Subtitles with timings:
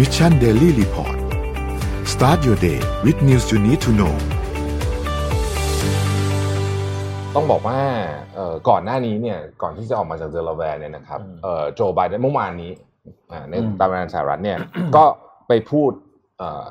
[0.00, 1.16] Mission Daily Report
[2.12, 4.14] start your day with news you need to know
[7.34, 7.78] ต้องบอกว่า
[8.34, 12.72] เอ่อก่อนหน้านี้เนี่ยก่อนที่จะออกมาจากเดลาแวร์เนี่ยนะครับอืมเอ่อโจไบเดนเมื่อวานนี้
[13.32, 14.58] อ่าในอืมตามรายงานสหรัฐเนี่ย
[14.96, 15.04] ก็
[15.48, 15.92] ไปพูด
[16.38, 16.66] เอ่อ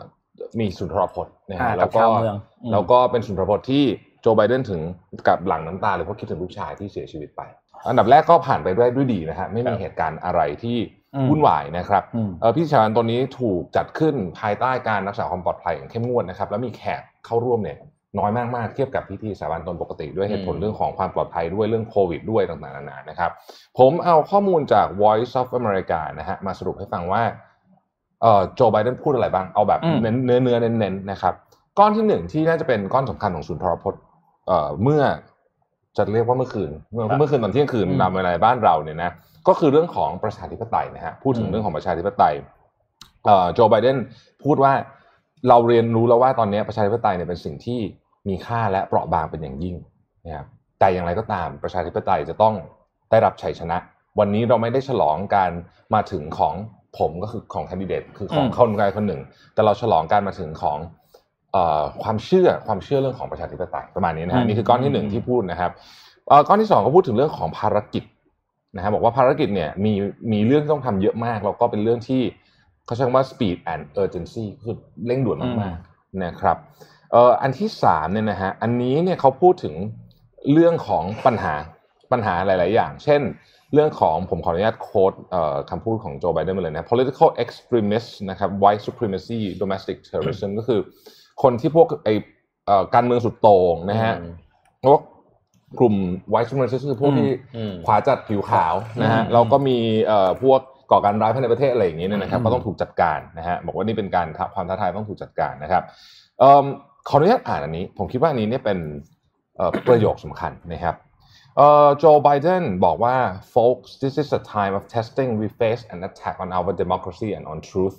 [0.59, 3.83] มีสุนทรพจน์นะอ่าฮะกับแล้วก็ชาวเมืองอืมแล้วก็เป็นสุนทรพจน์ที่
[4.21, 4.81] โจไบเดนถึง
[5.27, 7.41] กับหลั่งน้ำตาเลยเพราะคิดถึงลูกชายที่เสียชีวิตไป
[7.87, 10.98] อันดับแรกก็ผ่านไปได้ด้วยดีนะฮะไม่มีเหตุการณ์อะไรที่อืม
[11.29, 17.77] วุ่นวายนะครับอืมเออพิธีชาญตัวนี้ถูกจัดขึ้นภายใต้การรักษาความปลอดภัยอย่างเข้มงวดนะครับ แล้วมีแขกเข้าร่วมเนี่ย
[18.19, 23.31] น้อยมากๆเทียบกับพิธีสาบานตนปกติด้วยเหตุผลอืมเรื่องของความปลอดภัยด้วยเรื่องโควิดด้วยต่างๆนานานะครับ
[23.79, 27.23] ผมเอาข้อมูลจาก Voice of America นะฮะมาสรุปให้ฟังว่า
[28.21, 31.33] เอ่อโจไบเดนพูดอะไรบ้าง เอาแบบอืมเน้นเนื้อเนื้อเน้นๆนะครับ
[31.79, 34.01] ก้อนที่หนึ่งที่น่าจะเป็นก้อนสำคัญของศูนย์ทรพจน์
[34.47, 35.01] เอ่อเมื่อ
[35.97, 39.11] จะเรียกว่าเมื่อคืนเมื่อเมื่อคืนตอนเที่ยงคืนอืมตามเวลาในบ้านเราเนี่ยนะ
[39.47, 42.33] ก็คือเรื่องของประชาธิปไตยนะฮะพูดถึงอืมเรื่องของประชาธิปไตย
[43.25, 43.97] เอ่อโจไบเดน
[44.43, 44.73] พูดว่า
[45.49, 47.79] เราเรียนรู้แล้วว่าตอนนี้ประชาธิปไตยเนี่ยเป็นสิ่งที่
[48.27, 49.75] มีค่าและเปราะบางเป็นอย่างยิ่ง
[50.25, 50.47] นะครับ
[50.79, 52.55] แต่อย่างไรก็ตามประชาธิปไตยจะต้อง
[53.11, 53.77] ได้รับชัยชนะ
[54.19, 55.51] วันนี้เราไม่ได้ฉลองการ
[55.93, 56.55] มาถึงของ
[56.97, 59.21] ผมก็คือของแคนดิเดตคือของอืมคนใดคนหนึ่ง
[59.53, 61.08] แต่เราฉลองการมาถึงของเอ่อ
[62.03, 65.71] ความเชื่อความเชื่อเรื่องของประชาธิปไตยประมาณนี้นะฮะอืมนี่คือก้อนที่หนึ่งอืมที่พูดนะครับ
[66.27, 68.03] เอ่อก้อนที่สองก็พูดถึงเรื่องของภารกิจ
[68.75, 69.93] นะฮะบอกว่าภารกิจเนี่ยมี
[70.31, 72.21] มีเรื่องที่ต้องทำเยอะมาก แล้วก็เป็นเรื่องที่
[72.85, 76.57] เขาใช้คำว่า speed and urgency คือเร่งด่วนมากๆนะครับ
[77.11, 79.75] เอ่ออันที่สามเนี่ยนะฮะอันนี้เนี่ยเขาพูดถึง
[80.53, 81.53] เรื่องของปัญหา
[82.11, 83.21] ปัญหาหลาย ๆ อย่าง เช่น
[83.73, 90.79] เรื่องของผมขออนุญาตโค้ดเอ่อคำพูดของโจไบเดนมาเลยนะ political extremists นะครับ white supremacy domestic terrorism ก็คือ
[91.43, 92.09] คนที่พวกไอ
[92.65, 94.33] เอ่อการเมืองสุดโต่งนะฮะอืม
[94.85, 94.99] พวก
[95.79, 95.95] กลุ่ม
[96.33, 100.59] white supremacists คือพวกที่อืมขวาจัดผิวขาวนะฮะอืมเราก็มีเอ่อพวก
[100.91, 105.83] ก่อการร้ายภายในประเทศอะไรอย่างนี้เนี่ยนะครับอืมก็ต้องถูกจัดการนะฮะบอกว่านี่เป็นการท้าความท้าทายต้องถูกจัดการนะครับ
[106.39, 106.65] เอิ่ม
[107.07, 108.79] ขออนุญาตอ่านอันนี้ ผมคิดว่าอันนี้เนี่ยเป็น
[109.55, 110.95] เอ่อประโยคสำคัญนะครับ
[111.57, 113.15] เอ่อโจไบเดนบอกว่า
[113.55, 117.45] folks this is a time of testing we face an attack on our democracy and
[117.51, 117.97] on truth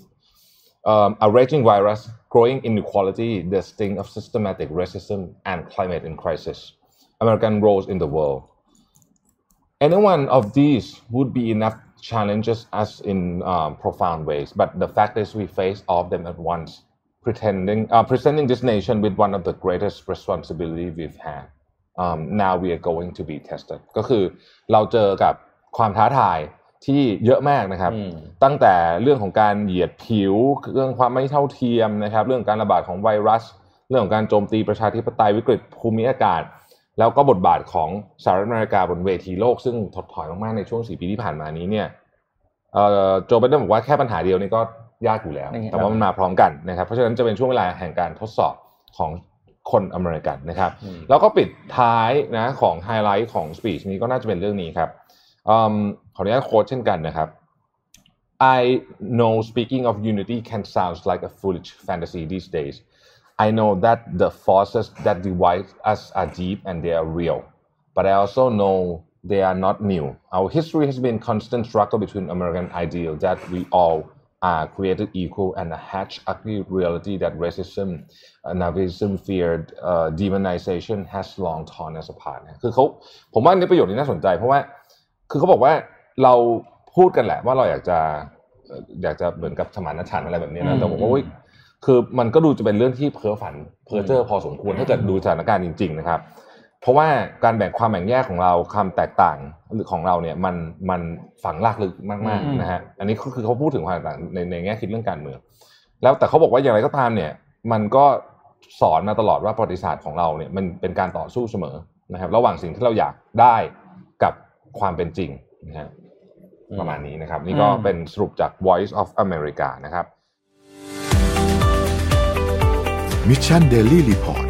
[0.85, 6.73] um, a raging virus growing inequality the sting of systematic racism and climate in crisis
[7.22, 8.44] American roles in the world
[9.81, 14.88] any one of these would be enough challenges us in um, profound ways but the
[14.88, 16.84] fact is we face all of them at once
[17.23, 21.46] pretending uh, presenting this nation with one of the greatest responsibility we've had
[21.97, 24.23] um, now we are going to be tested ก็คือ
[24.72, 25.34] เราเจอกับ
[25.78, 26.40] ความท้าทาย
[26.84, 28.10] ที่เยอะมากนะครับอืม
[28.44, 30.34] ตั้งแต่เรื่องของการเหยียดผิว
[30.74, 33.42] เรื่องความไม่เท่าเทียมนะครับ เรื่องการระบาดของไวรัส
[33.88, 36.42] เรื่องของการโจมตีประชาธิปไตยวิกฤตภูมิอากาศ
[36.98, 37.88] แล้วก็บทบาทของ
[38.24, 41.86] สหรัฐอเมริกาบนเวทีโลก ซึ่งถดถอยมากๆในช่วงสี่ปีที่ผ่านมานี้เนี่ย
[42.74, 44.60] เอ่อโจไบเดนบอกว่าแค่ปัญหาเดียวนี่ก็
[45.06, 48.54] ยากอยู่แล้วนี่ครับแต่ว่ามันมาพร้อมกันนะครับ เพราะฉะนั้นจะเป็นช่วงเวลาแห่งการทดสอบ
[48.98, 49.10] ของ
[49.70, 51.48] คนอเมริกันนะครับอืมแล้วก็ปิด
[51.78, 54.88] ท้ายนะของไฮไลท์ของสปีชนี้ก็น่าจะเป็นเรื่องนี้ครับ
[55.50, 55.75] อืม
[56.16, 57.29] ขออนุญาตโค้ดเช่นกันนะครับ
[58.57, 62.75] I know speaking of unity can sound like a foolish fantasy these days.
[63.46, 67.40] I know that the forces that divide us are deep and they are real.
[67.96, 68.78] But I also know
[69.23, 70.16] they are not new.
[70.38, 73.97] Our history has been constant struggle between American ideal that we all
[74.41, 77.90] are created equal and a hatch ugly reality that racism,
[78.44, 82.84] uh, Nazism, feared, uh, demonization has long torn us apart นะคือเขา
[83.34, 84.59] ผมว่าในประโยคนี้น่าสนใจ เพราะว่า
[85.30, 85.72] คือเขาบอกว่า
[86.22, 86.32] เรา
[86.96, 87.98] พูดกันแหละว่าเราอยากจะ
[88.66, 91.24] เอ่ออยากจะเหมือนกับสมานฉันท์อะไรแบบนี้นะแต่ผมว่าเว้ย
[91.84, 93.54] คือมันก็ดูจะเป็นเรื่องที่เพ้อฝัน
[93.86, 96.20] เพ้อเจ้อพอสมควรถ้าเกิดดูสถานการณ์จริง ๆ นะครับ
[96.80, 97.06] เพราะว่า
[97.44, 99.38] การแบ่งความแบ่งแยกของเราความแตกต่าง
[99.91, 100.56] ของเราเนี่ยมัน
[100.91, 101.00] มัน
[101.44, 105.38] ฝังลากลึกมากอืมๆนะฮะอันนี้ก็คือเขาพูดถึงความแตกต่างในในแง่คิดเรื่องการเมือง
[106.02, 107.32] แล้วแต่เขาบอกว่าอย่างไรก็ตามเนี่ย
[107.72, 108.04] มันก็
[108.80, 111.76] สอนมาตลอดว่าประวัติศาสตร์ของเราเนี่ยมันเป็นการต่อสู้เสมอ
[112.12, 113.79] นะครับ ระหว่างสิ่งที่เราอยากได้กับ
[114.78, 115.31] ความเป็นจริง
[115.69, 115.88] นะฮะ
[116.78, 120.06] ประมาณนี้นะครับ นี่ก็อืมเป็นสรุปจาก Voice of America นะครับ
[123.28, 124.49] มิชชั